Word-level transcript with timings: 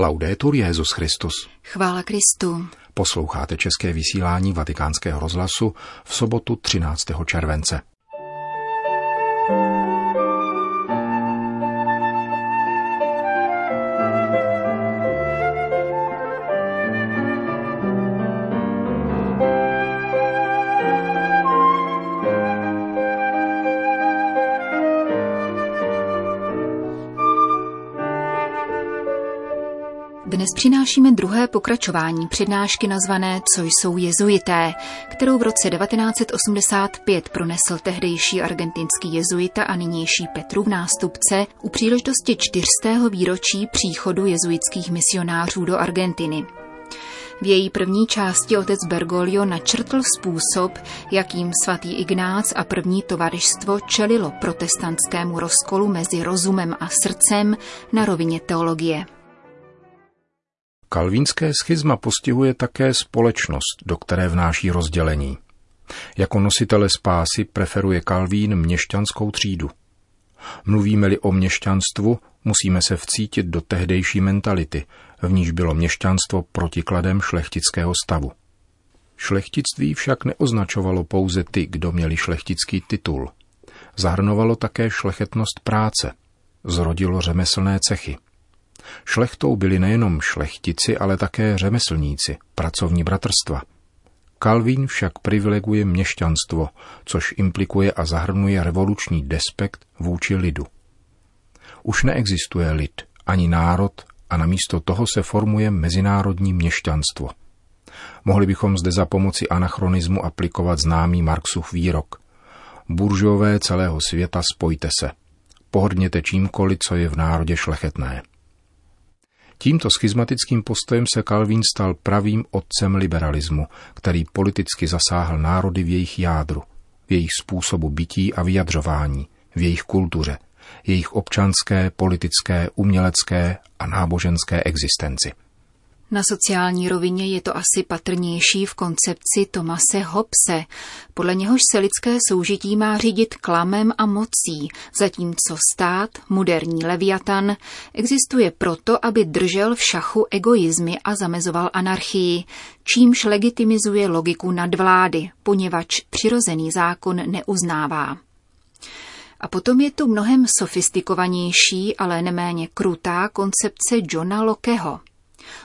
Laudetur 0.00 0.54
Jezus 0.54 0.92
Christus. 0.92 1.48
Chvála 1.64 2.02
Kristu. 2.02 2.66
Posloucháte 2.94 3.56
české 3.56 3.92
vysílání 3.92 4.52
Vatikánského 4.52 5.20
rozhlasu 5.20 5.74
v 6.04 6.14
sobotu 6.14 6.56
13. 6.56 7.04
července. 7.26 7.80
Dnes 30.28 30.48
přinášíme 30.54 31.12
druhé 31.12 31.48
pokračování 31.48 32.28
přednášky 32.28 32.88
nazvané 32.88 33.40
Co 33.54 33.62
jsou 33.62 33.96
jezuité, 33.96 34.72
kterou 35.12 35.38
v 35.38 35.42
roce 35.42 35.70
1985 35.70 37.28
pronesl 37.28 37.78
tehdejší 37.82 38.42
argentinský 38.42 39.14
jezuita 39.14 39.62
a 39.62 39.76
nynější 39.76 40.26
Petrův 40.34 40.66
nástupce 40.66 41.46
u 41.62 41.68
příležitosti 41.68 42.36
čtyřstého 42.38 43.10
výročí 43.10 43.66
příchodu 43.72 44.26
jezuitských 44.26 44.90
misionářů 44.90 45.64
do 45.64 45.78
Argentiny. 45.78 46.46
V 47.42 47.46
její 47.46 47.70
první 47.70 48.06
části 48.06 48.56
otec 48.56 48.78
Bergoglio 48.88 49.44
načrtl 49.44 50.00
způsob, 50.18 50.78
jakým 51.12 51.52
svatý 51.64 51.94
Ignác 51.94 52.52
a 52.56 52.64
první 52.64 53.02
tovarištvo 53.02 53.80
čelilo 53.80 54.32
protestantskému 54.40 55.40
rozkolu 55.40 55.88
mezi 55.88 56.22
rozumem 56.22 56.76
a 56.80 56.88
srdcem 57.02 57.56
na 57.92 58.04
rovině 58.04 58.40
teologie. 58.40 59.06
Kalvínské 60.90 61.52
schizma 61.62 61.96
postihuje 61.96 62.54
také 62.54 62.94
společnost, 62.94 63.76
do 63.86 63.96
které 63.96 64.28
vnáší 64.28 64.70
rozdělení. 64.70 65.38
Jako 66.18 66.40
nositele 66.40 66.88
spásy 66.98 67.44
preferuje 67.52 68.00
Kalvín 68.00 68.56
měšťanskou 68.56 69.30
třídu. 69.30 69.70
Mluvíme-li 70.64 71.18
o 71.18 71.32
měšťanstvu, 71.32 72.18
musíme 72.44 72.80
se 72.86 72.96
vcítit 72.96 73.46
do 73.46 73.60
tehdejší 73.60 74.20
mentality, 74.20 74.86
v 75.22 75.32
níž 75.32 75.50
bylo 75.50 75.74
měšťanstvo 75.74 76.42
protikladem 76.52 77.20
šlechtického 77.20 77.92
stavu. 78.04 78.32
Šlechtictví 79.16 79.94
však 79.94 80.24
neoznačovalo 80.24 81.04
pouze 81.04 81.44
ty, 81.50 81.66
kdo 81.66 81.92
měli 81.92 82.16
šlechtický 82.16 82.82
titul. 82.86 83.30
Zahrnovalo 83.96 84.56
také 84.56 84.90
šlechetnost 84.90 85.60
práce. 85.64 86.12
Zrodilo 86.64 87.20
řemeslné 87.20 87.78
cechy– 87.82 88.18
Šlechtou 89.04 89.56
byli 89.56 89.78
nejenom 89.78 90.20
šlechtici, 90.20 90.98
ale 90.98 91.16
také 91.16 91.58
řemeslníci, 91.58 92.38
pracovní 92.54 93.04
bratrstva. 93.04 93.62
Kalvín 94.38 94.86
však 94.86 95.18
privileguje 95.18 95.84
měšťanstvo, 95.84 96.68
což 97.04 97.34
implikuje 97.36 97.92
a 97.92 98.04
zahrnuje 98.04 98.64
revoluční 98.64 99.22
despekt 99.22 99.86
vůči 99.98 100.36
lidu. 100.36 100.66
Už 101.82 102.02
neexistuje 102.02 102.70
lid, 102.72 103.02
ani 103.26 103.48
národ 103.48 103.92
a 104.30 104.36
namísto 104.36 104.80
toho 104.80 105.04
se 105.14 105.22
formuje 105.22 105.70
mezinárodní 105.70 106.52
měšťanstvo. 106.52 107.28
Mohli 108.24 108.46
bychom 108.46 108.78
zde 108.78 108.92
za 108.92 109.06
pomoci 109.06 109.48
anachronismu 109.48 110.24
aplikovat 110.24 110.78
známý 110.78 111.22
Marxův 111.22 111.72
výrok. 111.72 112.20
Buržové 112.88 113.58
celého 113.58 113.98
světa 114.08 114.42
spojte 114.54 114.88
se. 115.00 115.10
Pohrdněte 115.70 116.22
čímkoliv, 116.22 116.78
co 116.88 116.96
je 116.96 117.08
v 117.08 117.16
národě 117.16 117.56
šlechetné. 117.56 118.22
Tímto 119.58 119.88
schizmatickým 119.90 120.62
postojem 120.62 121.04
se 121.14 121.22
Calvin 121.22 121.60
stal 121.74 121.94
pravým 121.94 122.44
otcem 122.50 122.94
liberalismu, 122.94 123.66
který 123.94 124.24
politicky 124.32 124.86
zasáhl 124.86 125.38
národy 125.38 125.82
v 125.82 125.88
jejich 125.88 126.18
jádru, 126.18 126.62
v 127.06 127.12
jejich 127.12 127.30
způsobu 127.40 127.90
bytí 127.90 128.34
a 128.34 128.42
vyjadřování, 128.42 129.28
v 129.56 129.62
jejich 129.62 129.82
kultuře, 129.82 130.38
jejich 130.86 131.12
občanské, 131.12 131.90
politické, 131.90 132.68
umělecké 132.74 133.56
a 133.78 133.86
náboženské 133.86 134.62
existenci. 134.62 135.32
Na 136.10 136.22
sociální 136.28 136.88
rovině 136.88 137.26
je 137.26 137.40
to 137.40 137.56
asi 137.56 137.84
patrnější 137.88 138.66
v 138.66 138.74
koncepci 138.74 139.46
Tomase 139.50 140.00
Hobbese, 140.00 140.64
podle 141.14 141.34
něhož 141.34 141.60
se 141.72 141.78
lidské 141.78 142.18
soužití 142.28 142.76
má 142.76 142.98
řídit 142.98 143.34
klamem 143.34 143.92
a 143.98 144.06
mocí, 144.06 144.68
zatímco 144.98 145.56
stát, 145.72 146.10
moderní 146.28 146.84
leviatan, 146.84 147.56
existuje 147.94 148.52
proto, 148.58 149.06
aby 149.06 149.24
držel 149.24 149.74
v 149.74 149.82
šachu 149.82 150.26
egoizmy 150.30 150.98
a 151.04 151.16
zamezoval 151.16 151.70
anarchii, 151.72 152.44
čímž 152.94 153.24
legitimizuje 153.24 154.08
logiku 154.08 154.50
nadvlády, 154.50 155.30
poněvadž 155.42 156.00
přirozený 156.10 156.70
zákon 156.70 157.16
neuznává. 157.30 158.16
A 159.40 159.48
potom 159.48 159.80
je 159.80 159.90
tu 159.90 160.06
mnohem 160.06 160.46
sofistikovanější, 160.58 161.96
ale 161.96 162.22
neméně 162.22 162.68
krutá 162.74 163.28
koncepce 163.28 163.96
Johna 164.10 164.42
Lokeho– 164.42 165.00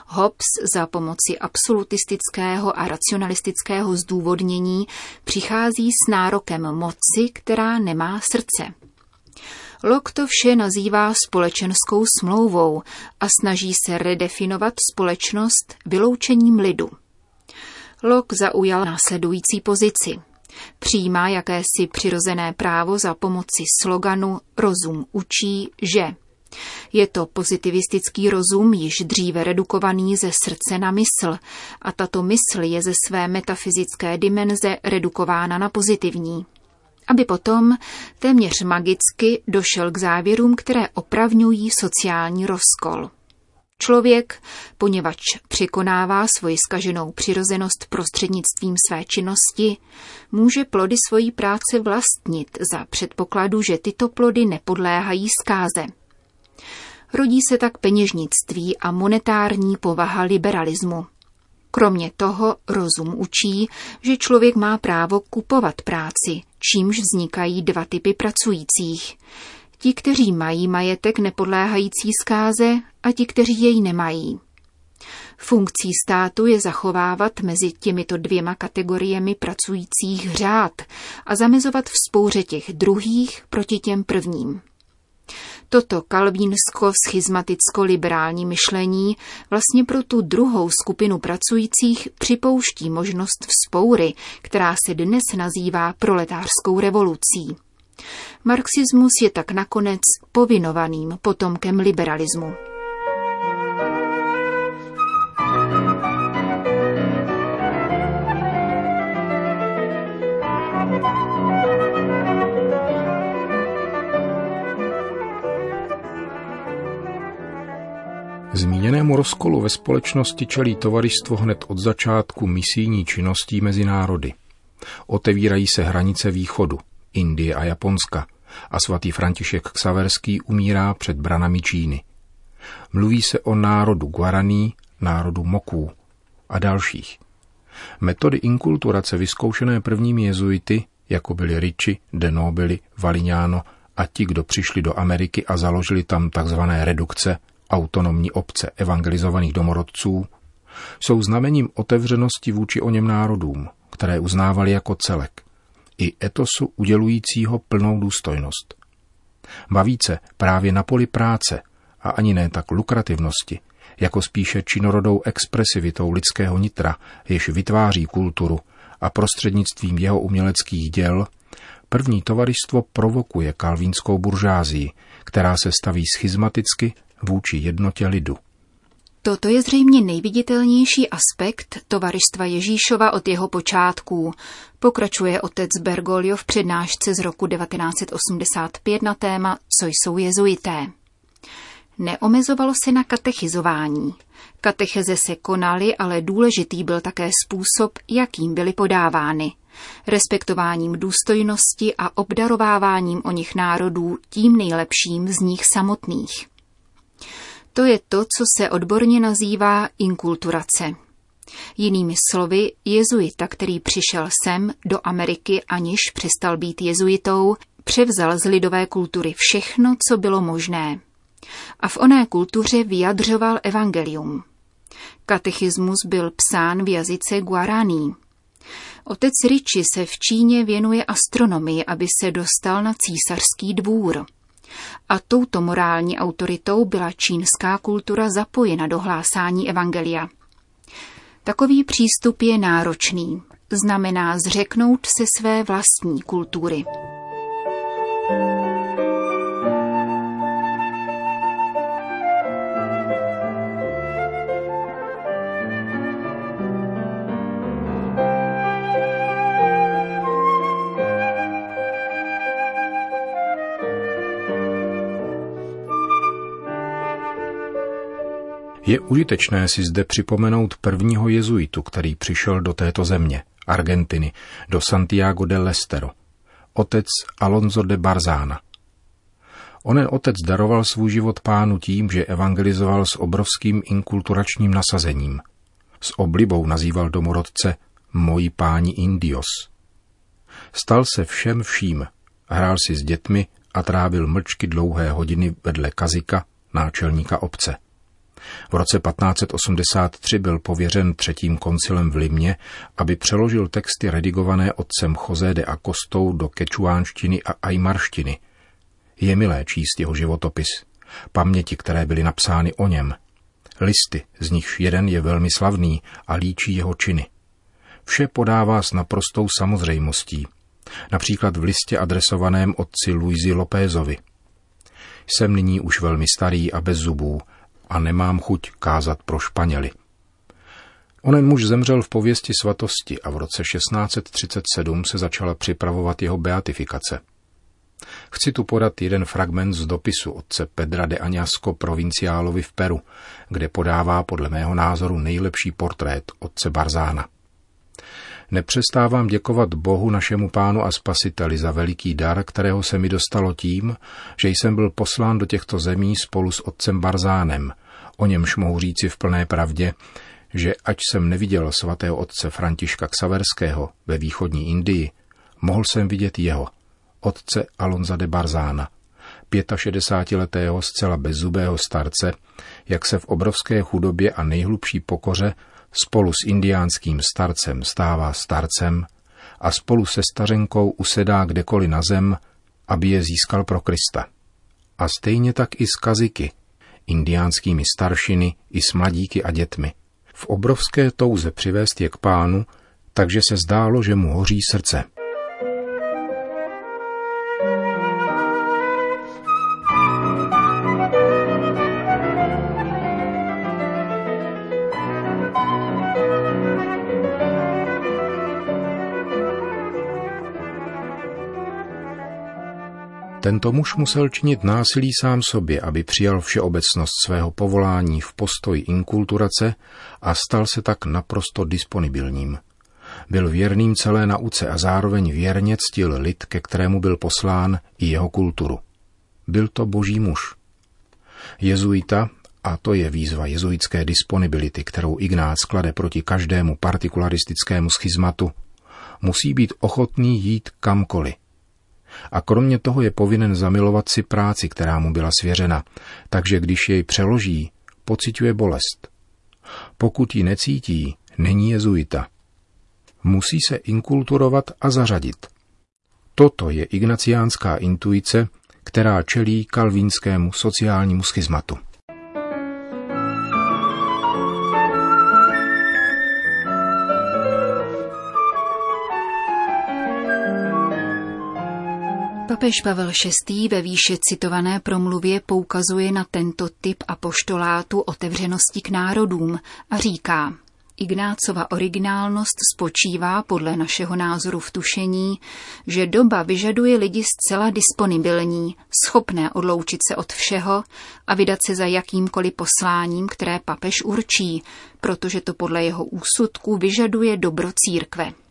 Hobbes 0.06 0.72
za 0.74 0.86
pomoci 0.86 1.38
absolutistického 1.40 2.78
a 2.78 2.88
racionalistického 2.88 3.96
zdůvodnění 3.96 4.86
přichází 5.24 5.90
s 5.90 6.10
nárokem 6.10 6.62
moci, 6.62 7.30
která 7.32 7.78
nemá 7.78 8.20
srdce. 8.32 8.74
Locke 9.84 10.12
to 10.12 10.26
vše 10.26 10.56
nazývá 10.56 11.12
společenskou 11.26 12.04
smlouvou 12.20 12.82
a 13.20 13.26
snaží 13.40 13.72
se 13.86 13.98
redefinovat 13.98 14.74
společnost 14.92 15.74
vyloučením 15.86 16.58
lidu. 16.58 16.90
Locke 18.02 18.36
zaujal 18.36 18.84
následující 18.84 19.60
pozici. 19.62 20.20
Přijímá 20.78 21.28
jakési 21.28 21.86
přirozené 21.92 22.52
právo 22.52 22.98
za 22.98 23.14
pomoci 23.14 23.64
sloganu 23.82 24.40
Rozum 24.56 25.06
učí, 25.12 25.70
že 25.82 26.14
je 26.92 27.06
to 27.06 27.26
pozitivistický 27.26 28.30
rozum, 28.30 28.74
již 28.74 28.94
dříve 29.04 29.44
redukovaný 29.44 30.16
ze 30.16 30.30
srdce 30.44 30.78
na 30.78 30.90
mysl, 30.90 31.38
a 31.82 31.92
tato 31.92 32.22
mysl 32.22 32.62
je 32.62 32.82
ze 32.82 32.92
své 33.06 33.28
metafyzické 33.28 34.18
dimenze 34.18 34.76
redukována 34.84 35.58
na 35.58 35.68
pozitivní. 35.68 36.46
Aby 37.06 37.24
potom 37.24 37.76
téměř 38.18 38.62
magicky 38.64 39.42
došel 39.48 39.90
k 39.90 39.98
závěrům, 39.98 40.54
které 40.56 40.88
opravňují 40.94 41.70
sociální 41.70 42.46
rozkol. 42.46 43.10
Člověk, 43.78 44.42
poněvadž 44.78 45.22
překonává 45.48 46.26
svoji 46.38 46.56
skaženou 46.58 47.12
přirozenost 47.12 47.86
prostřednictvím 47.88 48.74
své 48.88 49.04
činnosti, 49.04 49.76
může 50.32 50.64
plody 50.64 50.96
svojí 51.08 51.30
práce 51.30 51.80
vlastnit 51.82 52.58
za 52.72 52.84
předpokladu, 52.90 53.62
že 53.62 53.78
tyto 53.78 54.08
plody 54.08 54.46
nepodléhají 54.46 55.26
zkáze. 55.42 55.86
Rodí 57.12 57.38
se 57.48 57.58
tak 57.58 57.78
peněžnictví 57.78 58.78
a 58.78 58.90
monetární 58.90 59.76
povaha 59.76 60.22
liberalismu. 60.22 61.06
Kromě 61.70 62.10
toho 62.16 62.56
rozum 62.68 63.14
učí, 63.16 63.68
že 64.02 64.16
člověk 64.16 64.56
má 64.56 64.78
právo 64.78 65.20
kupovat 65.20 65.82
práci, 65.82 66.42
čímž 66.58 67.00
vznikají 67.00 67.62
dva 67.62 67.84
typy 67.84 68.14
pracujících. 68.14 69.16
Ti, 69.78 69.94
kteří 69.94 70.32
mají 70.32 70.68
majetek 70.68 71.18
nepodléhající 71.18 72.10
zkáze 72.20 72.74
a 73.02 73.12
ti, 73.12 73.26
kteří 73.26 73.62
jej 73.62 73.80
nemají. 73.80 74.40
Funkcí 75.38 75.90
státu 76.04 76.46
je 76.46 76.60
zachovávat 76.60 77.40
mezi 77.40 77.72
těmito 77.72 78.16
dvěma 78.16 78.54
kategoriemi 78.54 79.34
pracujících 79.34 80.36
řád 80.36 80.72
a 81.26 81.36
zamezovat 81.36 81.84
vzpouře 81.88 82.42
těch 82.42 82.72
druhých 82.72 83.42
proti 83.50 83.78
těm 83.78 84.04
prvním. 84.04 84.60
Toto 85.74 86.02
kalvínsko-schizmaticko-liberální 86.02 88.46
myšlení 88.46 89.16
vlastně 89.50 89.84
pro 89.84 90.02
tu 90.02 90.20
druhou 90.20 90.70
skupinu 90.82 91.18
pracujících 91.18 92.08
připouští 92.18 92.90
možnost 92.90 93.46
vzpoury, 93.48 94.14
která 94.42 94.74
se 94.86 94.94
dnes 94.94 95.22
nazývá 95.36 95.94
proletářskou 95.98 96.80
revolucí. 96.80 97.56
Marxismus 98.44 99.12
je 99.22 99.30
tak 99.30 99.50
nakonec 99.50 100.00
povinovaným 100.32 101.18
potomkem 101.22 101.80
liberalismu. 101.80 102.73
Zmíněnému 119.04 119.16
rozkolu 119.16 119.60
ve 119.60 119.68
společnosti 119.68 120.46
čelí 120.46 120.76
tovaristvo 120.76 121.36
hned 121.36 121.64
od 121.68 121.78
začátku 121.78 122.46
misijní 122.46 123.04
činností 123.04 123.60
mezi 123.60 123.84
národy. 123.84 124.32
Otevírají 125.06 125.66
se 125.66 125.82
hranice 125.82 126.30
východu, 126.30 126.78
Indie 127.12 127.54
a 127.54 127.64
Japonska 127.64 128.26
a 128.70 128.80
svatý 128.80 129.10
František 129.10 129.62
Ksaverský 129.62 130.40
umírá 130.40 130.94
před 130.94 131.16
branami 131.16 131.60
Číny. 131.60 132.02
Mluví 132.92 133.22
se 133.22 133.40
o 133.40 133.54
národu 133.54 134.06
Guaraní, 134.06 134.74
národu 135.00 135.44
Moků 135.44 135.90
a 136.48 136.58
dalších. 136.58 137.18
Metody 138.00 138.36
inkulturace 138.36 139.16
vyzkoušené 139.16 139.80
prvními 139.80 140.24
jezuity, 140.24 140.84
jako 141.08 141.34
byli 141.34 141.60
Ricci, 141.60 141.98
De 142.12 142.30
Nobili, 142.30 142.78
Valignano 142.98 143.62
a 143.96 144.06
ti, 144.06 144.24
kdo 144.24 144.44
přišli 144.44 144.82
do 144.82 144.98
Ameriky 144.98 145.46
a 145.46 145.56
založili 145.56 146.02
tam 146.02 146.30
tzv. 146.30 146.60
redukce, 146.82 147.38
autonomní 147.70 148.30
obce 148.30 148.70
evangelizovaných 148.76 149.52
domorodců, 149.52 150.26
jsou 151.00 151.22
znamením 151.22 151.68
otevřenosti 151.74 152.52
vůči 152.52 152.80
o 152.80 152.90
něm 152.90 153.06
národům, 153.06 153.68
které 153.90 154.18
uznávali 154.18 154.70
jako 154.70 154.94
celek, 154.94 155.42
i 155.98 156.12
etosu 156.24 156.72
udělujícího 156.76 157.58
plnou 157.58 158.00
důstojnost. 158.00 158.74
Ba 159.70 159.82
více 159.82 160.18
právě 160.36 160.72
na 160.72 160.82
poli 160.82 161.06
práce 161.06 161.62
a 162.00 162.10
ani 162.10 162.34
ne 162.34 162.48
tak 162.50 162.70
lukrativnosti, 162.70 163.60
jako 164.00 164.22
spíše 164.22 164.62
činorodou 164.62 165.22
expresivitou 165.24 166.10
lidského 166.10 166.58
nitra, 166.58 166.96
jež 167.28 167.48
vytváří 167.48 168.06
kulturu 168.06 168.58
a 169.00 169.10
prostřednictvím 169.10 169.98
jeho 169.98 170.20
uměleckých 170.20 170.90
děl, 170.90 171.26
první 171.88 172.22
tovaristvo 172.22 172.84
provokuje 172.92 173.52
kalvínskou 173.52 174.18
buržázii, 174.18 174.90
která 175.24 175.56
se 175.62 175.70
staví 175.80 176.02
schizmaticky 176.16 176.94
vůči 177.22 177.56
jednotě 177.56 178.06
lidu. 178.06 178.36
Toto 179.22 179.48
je 179.48 179.62
zřejmě 179.62 180.00
nejviditelnější 180.00 181.10
aspekt 181.10 181.78
tovaristva 181.88 182.44
Ježíšova 182.44 183.12
od 183.12 183.28
jeho 183.28 183.48
počátků, 183.48 184.32
pokračuje 184.78 185.40
otec 185.40 185.70
Bergoglio 185.80 186.36
v 186.36 186.44
přednášce 186.44 187.14
z 187.14 187.18
roku 187.18 187.46
1985 187.46 189.02
na 189.02 189.14
téma 189.14 189.58
Co 189.78 189.86
jsou 189.86 190.18
jezuité. 190.18 190.86
Neomezovalo 191.98 192.72
se 192.84 192.92
na 192.92 193.04
katechizování. 193.04 194.14
Katecheze 194.60 195.16
se 195.16 195.36
konaly, 195.36 195.96
ale 195.96 196.20
důležitý 196.20 196.84
byl 196.84 197.00
také 197.00 197.30
způsob, 197.44 197.98
jakým 198.10 198.54
byly 198.54 198.72
podávány. 198.72 199.52
Respektováním 200.06 200.92
důstojnosti 200.92 201.94
a 201.98 202.16
obdarováváním 202.16 203.22
o 203.24 203.30
nich 203.30 203.54
národů 203.54 204.18
tím 204.30 204.56
nejlepším 204.56 205.28
z 205.28 205.40
nich 205.40 205.60
samotných. 205.72 206.53
To 207.72 207.84
je 207.84 208.00
to, 208.08 208.24
co 208.24 208.44
se 208.58 208.70
odborně 208.70 209.20
nazývá 209.20 209.88
inkulturace. 209.98 210.94
Jinými 211.76 212.14
slovy, 212.30 212.72
jezuita, 212.84 213.48
který 213.48 213.80
přišel 213.80 214.28
sem 214.44 214.72
do 214.86 214.98
Ameriky, 215.04 215.62
aniž 215.64 216.00
přestal 216.14 216.56
být 216.56 216.82
jezuitou, 216.82 217.56
převzal 217.84 218.38
z 218.38 218.44
lidové 218.44 218.86
kultury 218.86 219.34
všechno, 219.36 219.94
co 220.08 220.18
bylo 220.18 220.40
možné. 220.40 221.00
A 221.80 221.88
v 221.88 221.96
oné 221.96 222.26
kultuře 222.26 222.84
vyjadřoval 222.84 223.58
evangelium. 223.62 224.44
Katechismus 225.26 225.98
byl 226.06 226.30
psán 226.30 226.84
v 226.84 226.88
jazyce 226.88 227.40
guaraní. 227.40 228.14
Otec 229.04 229.32
Riči 229.48 229.82
se 229.94 230.06
v 230.06 230.18
Číně 230.18 230.64
věnuje 230.64 231.04
astronomii, 231.04 231.84
aby 231.84 232.06
se 232.22 232.30
dostal 232.30 232.82
na 232.82 232.94
císařský 232.94 233.74
dvůr. 233.74 234.26
A 235.08 235.18
touto 235.28 235.60
morální 235.60 236.18
autoritou 236.18 236.84
byla 236.84 237.12
čínská 237.12 237.78
kultura 237.78 238.30
zapojena 238.30 238.86
do 238.86 238.98
hlásání 238.98 239.70
evangelia. 239.70 240.28
Takový 241.44 241.84
přístup 241.84 242.42
je 242.42 242.58
náročný. 242.58 243.42
Znamená 243.84 244.38
zřeknout 244.38 245.06
se 245.06 245.24
své 245.38 245.62
vlastní 245.62 246.22
kultury. 246.22 246.84
Je 268.94 269.00
užitečné 269.00 269.68
si 269.68 269.82
zde 269.82 270.04
připomenout 270.04 270.76
prvního 270.76 271.28
jezuitu, 271.28 271.82
který 271.82 272.14
přišel 272.14 272.60
do 272.60 272.74
této 272.74 273.04
země, 273.04 273.42
Argentiny, 273.66 274.32
do 274.68 274.80
Santiago 274.80 275.44
de 275.44 275.58
Lestero, 275.58 276.10
otec 276.74 277.06
Alonso 277.40 277.82
de 277.82 277.96
Barzana. 277.96 278.60
Onen 279.82 280.08
otec 280.10 280.36
daroval 280.46 280.84
svůj 280.84 281.10
život 281.10 281.40
pánu 281.40 281.78
tím, 281.78 282.10
že 282.10 282.24
evangelizoval 282.24 283.06
s 283.06 283.20
obrovským 283.20 283.82
inkulturačním 283.84 284.74
nasazením. 284.74 285.40
S 286.00 286.18
oblibou 286.18 286.66
nazýval 286.66 287.10
domorodce 287.10 287.76
moji 288.12 288.50
páni 288.50 288.92
Indios. 288.92 289.46
Stal 290.72 291.04
se 291.14 291.24
všem 291.24 291.62
vším, 291.62 292.06
hrál 292.48 292.76
si 292.86 292.96
s 292.96 293.02
dětmi 293.02 293.46
a 293.74 293.82
trávil 293.82 294.26
mlčky 294.26 294.66
dlouhé 294.66 295.10
hodiny 295.10 295.54
vedle 295.64 295.90
kazika, 295.90 296.44
náčelníka 296.74 297.42
obce. 297.42 297.76
V 298.72 298.74
roce 298.74 299.00
1583 299.08 300.38
byl 300.38 300.58
pověřen 300.58 301.14
třetím 301.14 301.56
koncilem 301.56 302.10
v 302.10 302.16
Limně, 302.16 302.56
aby 302.96 303.16
přeložil 303.16 303.68
texty 303.68 304.10
redigované 304.10 304.72
otcem 304.72 305.16
José 305.28 305.54
de 305.54 305.64
Acostou 305.64 306.32
do 306.32 306.48
kečuánštiny 306.48 307.42
a 307.42 307.54
ajmarštiny. 307.62 308.38
Je 309.20 309.36
milé 309.36 309.64
číst 309.64 310.00
jeho 310.00 310.14
životopis, 310.14 310.68
paměti, 311.32 311.76
které 311.76 312.06
byly 312.06 312.22
napsány 312.22 312.74
o 312.74 312.88
něm. 312.88 313.14
Listy, 313.80 314.24
z 314.40 314.50
nichž 314.50 314.80
jeden 314.80 315.08
je 315.08 315.20
velmi 315.20 315.48
slavný 315.56 316.02
a 316.26 316.34
líčí 316.34 316.76
jeho 316.76 316.94
činy. 316.94 317.26
Vše 318.04 318.28
podává 318.28 318.82
s 318.82 318.92
naprostou 318.92 319.46
samozřejmostí, 319.58 320.46
například 321.12 321.56
v 321.56 321.62
listě 321.62 321.98
adresovaném 321.98 322.74
otci 322.76 323.12
Luizi 323.12 323.52
Lopézovi. 323.52 324.18
Jsem 325.26 325.56
nyní 325.56 325.80
už 325.80 326.00
velmi 326.00 326.24
starý 326.36 326.72
a 326.72 326.80
bez 326.80 326.98
zubů 326.98 327.40
a 327.94 327.98
nemám 327.98 328.40
chuť 328.40 328.70
kázat 328.78 329.22
pro 329.22 329.38
Španěli. 329.38 329.90
Onen 331.22 331.46
muž 331.46 331.64
zemřel 331.64 332.02
v 332.02 332.08
pověsti 332.08 332.52
svatosti 332.60 333.22
a 333.22 333.30
v 333.30 333.36
roce 333.36 333.62
1637 333.72 335.02
se 335.04 335.18
začala 335.18 335.54
připravovat 335.54 336.22
jeho 336.22 336.38
beatifikace. 336.38 337.20
Chci 338.32 338.52
tu 338.52 338.64
podat 338.64 339.02
jeden 339.02 339.24
fragment 339.24 339.74
z 339.74 339.86
dopisu 339.86 340.32
otce 340.32 340.66
Pedra 340.74 341.06
de 341.06 341.18
Aňasko 341.18 341.74
provinciálovi 341.74 342.62
v 342.62 342.72
Peru, 342.72 343.00
kde 343.48 343.68
podává 343.68 344.22
podle 344.22 344.48
mého 344.48 344.74
názoru 344.74 345.18
nejlepší 345.18 345.72
portrét 345.72 346.32
otce 346.38 346.70
Barzána. 346.70 347.26
Nepřestávám 348.50 349.26
děkovat 349.26 349.74
Bohu 349.74 350.10
našemu 350.10 350.50
pánu 350.50 350.84
a 350.84 350.92
spasiteli 350.92 351.58
za 351.58 351.70
veliký 351.70 352.14
dar, 352.14 352.44
kterého 352.44 352.82
se 352.82 352.98
mi 352.98 353.08
dostalo 353.08 353.54
tím, 353.54 353.96
že 354.42 354.48
jsem 354.48 354.74
byl 354.74 354.90
poslán 354.90 355.38
do 355.38 355.46
těchto 355.46 355.78
zemí 355.78 356.16
spolu 356.16 356.50
s 356.50 356.60
otcem 356.68 357.00
Barzánem, 357.00 357.72
o 358.16 358.26
němž 358.26 358.56
mohu 358.56 358.78
říci 358.78 359.08
v 359.08 359.16
plné 359.16 359.46
pravdě, 359.46 359.92
že 360.54 360.74
ať 360.84 360.96
jsem 361.10 361.28
neviděl 361.28 361.72
svatého 361.72 362.16
otce 362.16 362.50
Františka 362.50 363.08
Ksaverského 363.08 363.90
ve 364.06 364.18
východní 364.18 364.70
Indii, 364.70 365.10
mohl 365.60 365.82
jsem 365.92 366.08
vidět 366.08 366.38
jeho, 366.38 366.68
otce 367.20 367.66
Alonza 367.78 368.16
de 368.16 368.26
Barzána, 368.26 368.88
65-letého 369.50 370.82
zcela 370.82 371.16
bezzubého 371.16 371.78
starce, 371.78 372.32
jak 372.88 373.06
se 373.06 373.18
v 373.18 373.24
obrovské 373.24 373.82
chudobě 373.82 374.32
a 374.32 374.42
nejhlubší 374.42 375.00
pokoře 375.00 375.54
spolu 376.04 376.32
s 376.32 376.46
indiánským 376.46 377.20
starcem 377.20 377.82
stává 377.82 378.32
starcem 378.32 379.06
a 379.60 379.70
spolu 379.70 380.06
se 380.06 380.20
stařenkou 380.32 380.90
usedá 380.90 381.44
kdekoliv 381.44 381.90
na 381.90 382.00
zem, 382.08 382.36
aby 382.88 383.08
je 383.08 383.22
získal 383.22 383.64
pro 383.64 383.80
Krista. 383.80 384.26
A 384.98 385.08
stejně 385.08 385.52
tak 385.52 385.80
i 385.80 385.86
z 385.86 385.96
kaziky, 386.00 386.52
indiánskými 387.06 387.82
staršiny 387.96 388.54
i 388.70 388.80
s 388.82 388.92
mladíky 388.92 389.42
a 389.42 389.50
dětmi. 389.50 389.92
V 390.34 390.46
obrovské 390.46 391.10
touze 391.10 391.50
přivést 391.50 392.00
je 392.00 392.08
k 392.08 392.16
pánu, 392.16 392.66
takže 393.12 393.40
se 393.48 393.56
zdálo, 393.56 394.02
že 394.02 394.14
mu 394.14 394.34
hoří 394.34 394.60
srdce. 394.70 395.04
Tento 413.44 413.72
muž 413.72 413.96
musel 413.96 414.28
činit 414.28 414.64
násilí 414.64 415.10
sám 415.20 415.42
sobě, 415.42 415.80
aby 415.80 416.04
přijal 416.04 416.40
všeobecnost 416.40 417.12
svého 417.24 417.50
povolání 417.50 418.20
v 418.20 418.32
postoji 418.32 418.82
inkulturace 418.82 419.74
a 420.22 420.34
stal 420.34 420.66
se 420.66 420.82
tak 420.82 421.06
naprosto 421.06 421.64
disponibilním. 421.64 422.58
Byl 423.30 423.48
věrným 423.48 423.94
celé 423.94 424.26
nauce 424.26 424.68
a 424.68 424.78
zároveň 424.78 425.32
věrně 425.32 425.76
ctil 425.78 426.14
lid, 426.20 426.44
ke 426.44 426.60
kterému 426.60 427.00
byl 427.00 427.16
poslán 427.16 427.78
i 427.98 428.06
jeho 428.06 428.28
kulturu. 428.28 428.78
Byl 429.46 429.68
to 429.68 429.86
boží 429.86 430.20
muž. 430.20 430.54
Jezuita, 431.60 432.30
a 432.64 432.76
to 432.76 432.94
je 432.94 433.10
výzva 433.10 433.46
jezuitské 433.46 434.04
disponibility, 434.04 434.84
kterou 434.84 435.16
Ignác 435.20 435.64
klade 435.64 435.92
proti 435.92 436.22
každému 436.22 436.76
partikularistickému 436.76 437.90
schizmatu, 437.90 438.52
musí 439.22 439.54
být 439.54 439.72
ochotný 439.80 440.44
jít 440.44 440.68
kamkoliv. 440.80 441.43
A 442.32 442.40
kromě 442.40 442.78
toho 442.78 443.02
je 443.02 443.10
povinen 443.10 443.54
zamilovat 443.54 444.08
si 444.08 444.22
práci, 444.22 444.68
která 444.68 444.98
mu 444.98 445.12
byla 445.12 445.30
svěřena, 445.40 445.84
takže 446.30 446.60
když 446.60 446.88
jej 446.88 447.02
přeloží, 447.02 447.72
pociťuje 448.04 448.54
bolest. 448.54 449.08
Pokud 449.98 450.34
ji 450.34 450.42
necítí, 450.42 451.16
není 451.38 451.70
jezuita. 451.70 452.26
Musí 453.24 453.58
se 453.68 453.76
inkulturovat 453.76 454.64
a 454.80 454.90
zařadit. 454.90 455.46
Toto 456.34 456.70
je 456.70 456.84
ignaciánská 456.84 457.76
intuice, 457.76 458.48
která 458.84 459.22
čelí 459.22 459.64
kalvínskému 459.64 460.52
sociálnímu 460.52 461.22
schizmatu. 461.22 461.78
Papež 472.54 472.80
Pavel 472.84 473.12
VI. 473.48 473.68
ve 473.68 473.82
výše 473.82 474.16
citované 474.28 474.80
promluvě 474.80 475.40
poukazuje 475.46 476.12
na 476.12 476.24
tento 476.30 476.68
typ 476.80 477.02
apoštolátu 477.08 478.00
otevřenosti 478.00 478.80
k 478.80 478.90
národům 478.90 479.58
a 479.90 479.98
říká, 479.98 480.54
Ignácova 480.96 481.70
originálnost 481.70 482.56
spočívá 482.74 483.42
podle 483.42 483.76
našeho 483.76 484.16
názoru 484.16 484.58
v 484.58 484.70
tušení, 484.70 485.40
že 485.86 486.06
doba 486.06 486.42
vyžaduje 486.42 486.96
lidi 486.96 487.24
zcela 487.24 487.70
disponibilní, 487.70 488.76
schopné 489.04 489.50
odloučit 489.50 490.00
se 490.08 490.16
od 490.16 490.32
všeho 490.32 490.84
a 491.26 491.34
vydat 491.34 491.58
se 491.66 491.74
za 491.74 491.86
jakýmkoliv 491.86 492.52
posláním, 492.52 493.28
které 493.28 493.60
papež 493.64 494.02
určí, 494.04 494.62
protože 495.00 495.40
to 495.40 495.54
podle 495.54 495.84
jeho 495.84 496.04
úsudku 496.04 496.76
vyžaduje 496.76 497.36
dobro 497.36 497.68
církve. 497.74 498.43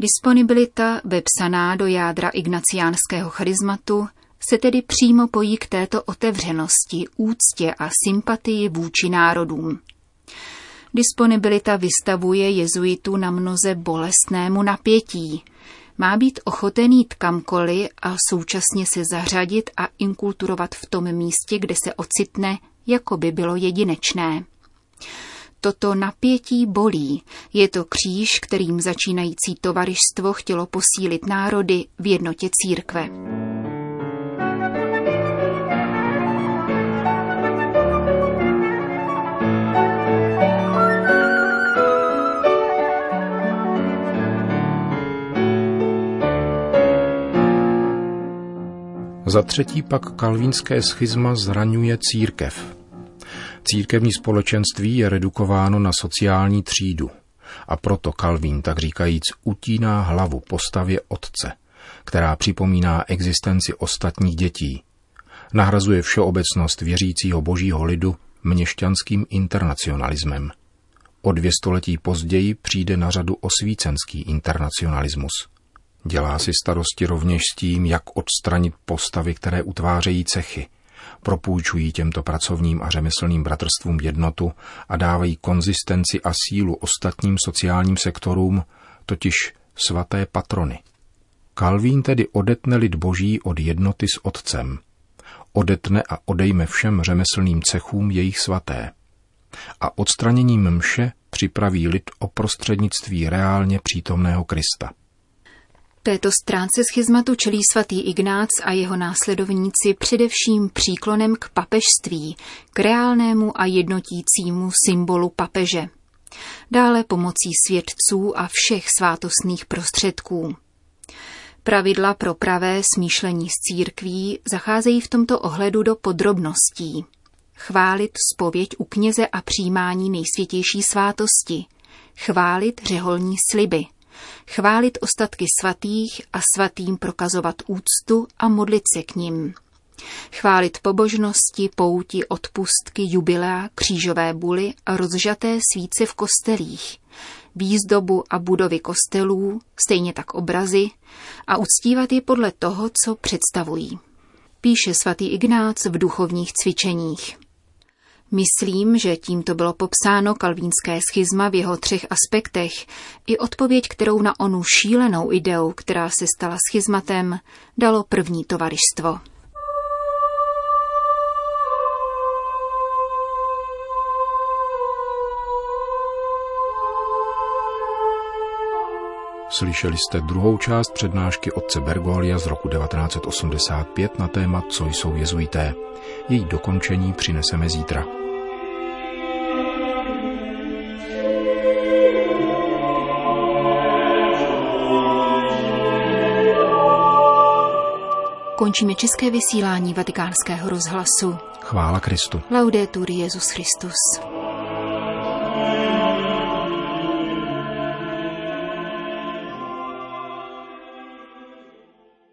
Disponibilita, 0.00 1.00
vepsaná 1.04 1.76
do 1.76 1.86
jádra 1.86 2.28
ignaciánského 2.28 3.30
charizmatu, 3.30 4.08
se 4.48 4.58
tedy 4.58 4.82
přímo 4.82 5.28
pojí 5.28 5.56
k 5.56 5.66
této 5.66 6.02
otevřenosti, 6.02 7.04
úctě 7.16 7.74
a 7.78 7.90
sympatii 8.06 8.68
vůči 8.68 9.08
národům. 9.08 9.78
Disponibilita 10.94 11.76
vystavuje 11.76 12.50
jezuitu 12.50 13.16
na 13.16 13.30
mnoze 13.30 13.74
bolestnému 13.74 14.62
napětí. 14.62 15.44
Má 15.98 16.16
být 16.16 16.40
ochoten 16.44 16.92
jít 16.92 17.14
kamkoliv 17.14 17.88
a 18.02 18.14
současně 18.28 18.86
se 18.86 19.02
zařadit 19.12 19.70
a 19.76 19.88
inkulturovat 19.98 20.74
v 20.74 20.86
tom 20.86 21.12
místě, 21.12 21.58
kde 21.58 21.74
se 21.84 21.94
ocitne, 21.94 22.58
jako 22.86 23.16
by 23.16 23.32
bylo 23.32 23.56
jedinečné. 23.56 24.44
Toto 25.60 25.94
napětí 25.94 26.66
bolí. 26.66 27.22
Je 27.52 27.68
to 27.68 27.84
kříž, 27.84 28.38
kterým 28.40 28.80
začínající 28.80 29.54
tovarištvo 29.60 30.32
chtělo 30.32 30.66
posílit 30.66 31.26
národy 31.26 31.84
v 31.98 32.06
jednotě 32.06 32.48
církve. 32.52 33.08
Za 49.26 49.42
třetí 49.42 49.82
pak 49.82 50.16
kalvínské 50.16 50.82
schizma 50.82 51.34
zraňuje 51.34 51.98
církev. 52.00 52.77
Církevní 53.64 54.12
společenství 54.12 54.96
je 54.96 55.08
redukováno 55.08 55.78
na 55.78 55.90
sociální 56.00 56.62
třídu 56.62 57.10
a 57.68 57.76
proto 57.76 58.12
Kalvín, 58.12 58.62
tak 58.62 58.78
říkajíc, 58.78 59.22
utíná 59.44 60.02
hlavu 60.02 60.40
postavě 60.40 61.00
otce, 61.08 61.52
která 62.04 62.36
připomíná 62.36 63.04
existenci 63.08 63.74
ostatních 63.74 64.36
dětí. 64.36 64.82
Nahrazuje 65.52 66.02
všeobecnost 66.02 66.80
věřícího 66.80 67.42
božího 67.42 67.84
lidu 67.84 68.16
měšťanským 68.44 69.26
internacionalismem. 69.30 70.50
O 71.22 71.32
dvě 71.32 71.50
století 71.62 71.98
později 71.98 72.54
přijde 72.54 72.96
na 72.96 73.10
řadu 73.10 73.36
osvícenský 73.40 74.22
internacionalismus. 74.22 75.32
Dělá 76.04 76.38
si 76.38 76.52
starosti 76.64 77.06
rovněž 77.06 77.42
s 77.52 77.56
tím, 77.56 77.86
jak 77.86 78.02
odstranit 78.14 78.74
postavy, 78.84 79.34
které 79.34 79.62
utvářejí 79.62 80.24
cechy– 80.24 80.68
propůjčují 81.22 81.92
těmto 81.92 82.22
pracovním 82.22 82.82
a 82.82 82.90
řemeslným 82.90 83.42
bratrstvům 83.42 84.00
jednotu 84.00 84.52
a 84.88 84.96
dávají 84.96 85.36
konzistenci 85.36 86.20
a 86.24 86.32
sílu 86.48 86.74
ostatním 86.74 87.36
sociálním 87.44 87.96
sektorům, 87.96 88.64
totiž 89.06 89.34
svaté 89.86 90.26
patrony. 90.26 90.78
Kalvín 91.54 92.02
tedy 92.02 92.28
odetne 92.28 92.76
lid 92.76 92.94
boží 92.94 93.40
od 93.40 93.60
jednoty 93.60 94.06
s 94.08 94.24
otcem. 94.24 94.78
Odetne 95.52 96.02
a 96.10 96.18
odejme 96.24 96.66
všem 96.66 97.02
řemeslným 97.02 97.62
cechům 97.62 98.10
jejich 98.10 98.38
svaté. 98.38 98.90
A 99.80 99.98
odstraněním 99.98 100.70
mše 100.70 101.12
připraví 101.30 101.88
lid 101.88 102.10
o 102.18 102.28
prostřednictví 102.28 103.28
reálně 103.28 103.80
přítomného 103.82 104.44
Krista. 104.44 104.90
Této 106.08 106.30
stránce 106.42 106.82
schizmatu 106.92 107.34
čelí 107.34 107.60
svatý 107.72 108.00
Ignác 108.00 108.48
a 108.64 108.72
jeho 108.72 108.96
následovníci 108.96 109.94
především 109.98 110.70
příklonem 110.72 111.36
k 111.36 111.48
papežství, 111.48 112.36
k 112.72 112.78
reálnému 112.78 113.60
a 113.60 113.64
jednotícímu 113.66 114.70
symbolu 114.86 115.32
papeže. 115.36 115.88
Dále 116.70 117.04
pomocí 117.04 117.50
svědců 117.66 118.38
a 118.38 118.48
všech 118.52 118.84
svátostných 118.98 119.66
prostředků. 119.66 120.56
Pravidla 121.62 122.14
pro 122.14 122.34
pravé 122.34 122.82
smýšlení 122.94 123.48
z 123.48 123.52
církví 123.68 124.38
zacházejí 124.52 125.00
v 125.00 125.08
tomto 125.08 125.40
ohledu 125.40 125.82
do 125.82 125.96
podrobností. 125.96 127.04
Chválit 127.54 128.10
spověď 128.34 128.68
u 128.78 128.84
kněze 128.84 129.26
a 129.26 129.42
přijímání 129.42 130.10
nejsvětější 130.10 130.82
svátosti. 130.82 131.64
Chválit 132.16 132.80
řeholní 132.84 133.36
sliby– 133.52 133.84
chválit 134.46 134.98
ostatky 135.00 135.44
svatých 135.60 136.22
a 136.32 136.38
svatým 136.56 136.96
prokazovat 136.96 137.62
úctu 137.66 138.26
a 138.38 138.48
modlit 138.48 138.82
se 138.96 139.02
k 139.02 139.14
ním. 139.14 139.54
Chválit 140.32 140.78
pobožnosti, 140.82 141.70
pouti, 141.74 142.26
odpustky, 142.26 143.02
jubilea, 143.06 143.68
křížové 143.74 144.34
buly 144.34 144.74
a 144.86 144.96
rozžaté 144.96 145.58
svíce 145.72 146.06
v 146.06 146.14
kostelích, 146.14 146.98
výzdobu 147.56 148.24
a 148.30 148.38
budovy 148.38 148.80
kostelů, 148.80 149.60
stejně 149.86 150.12
tak 150.12 150.34
obrazy, 150.34 150.90
a 151.46 151.56
uctívat 151.56 152.12
je 152.12 152.20
podle 152.20 152.52
toho, 152.58 152.90
co 153.04 153.14
představují. 153.14 153.98
Píše 154.60 154.94
svatý 154.94 155.28
Ignác 155.28 155.84
v 155.84 155.98
duchovních 155.98 156.52
cvičeních. 156.52 157.47
Myslím, 158.30 158.98
že 158.98 159.16
tímto 159.16 159.54
bylo 159.54 159.72
popsáno 159.72 160.34
kalvínské 160.34 161.00
schizma 161.10 161.48
v 161.48 161.54
jeho 161.54 161.76
třech 161.76 162.06
aspektech 162.10 162.72
i 163.26 163.38
odpověď, 163.38 163.88
kterou 163.88 164.22
na 164.22 164.40
onu 164.40 164.62
šílenou 164.62 165.32
ideu, 165.32 165.72
která 165.72 166.08
se 166.18 166.26
stala 166.36 166.56
schizmatem, 166.70 167.38
dalo 167.78 168.04
první 168.08 168.44
tovaristvo. 168.44 169.18
Slyšeli 179.58 179.96
jste 179.96 180.20
druhou 180.20 180.58
část 180.58 180.92
přednášky 180.92 181.52
otce 181.52 181.80
Bergolia 181.80 182.38
z 182.38 182.46
roku 182.46 182.68
1985 182.68 184.18
na 184.18 184.28
téma 184.28 184.62
Co 184.70 184.86
jsou 184.86 185.16
jezuité. 185.16 185.74
Její 186.28 186.44
dokončení 186.44 187.12
přineseme 187.12 187.68
zítra. 187.68 188.04
Končíme 198.56 198.94
české 198.94 199.30
vysílání 199.30 199.94
vatikánského 199.94 200.68
rozhlasu. 200.68 201.38
Chvála 201.60 202.00
Kristu. 202.00 202.42
Laudetur 202.50 203.10
Jezus 203.10 203.50
Christus. 203.50 204.37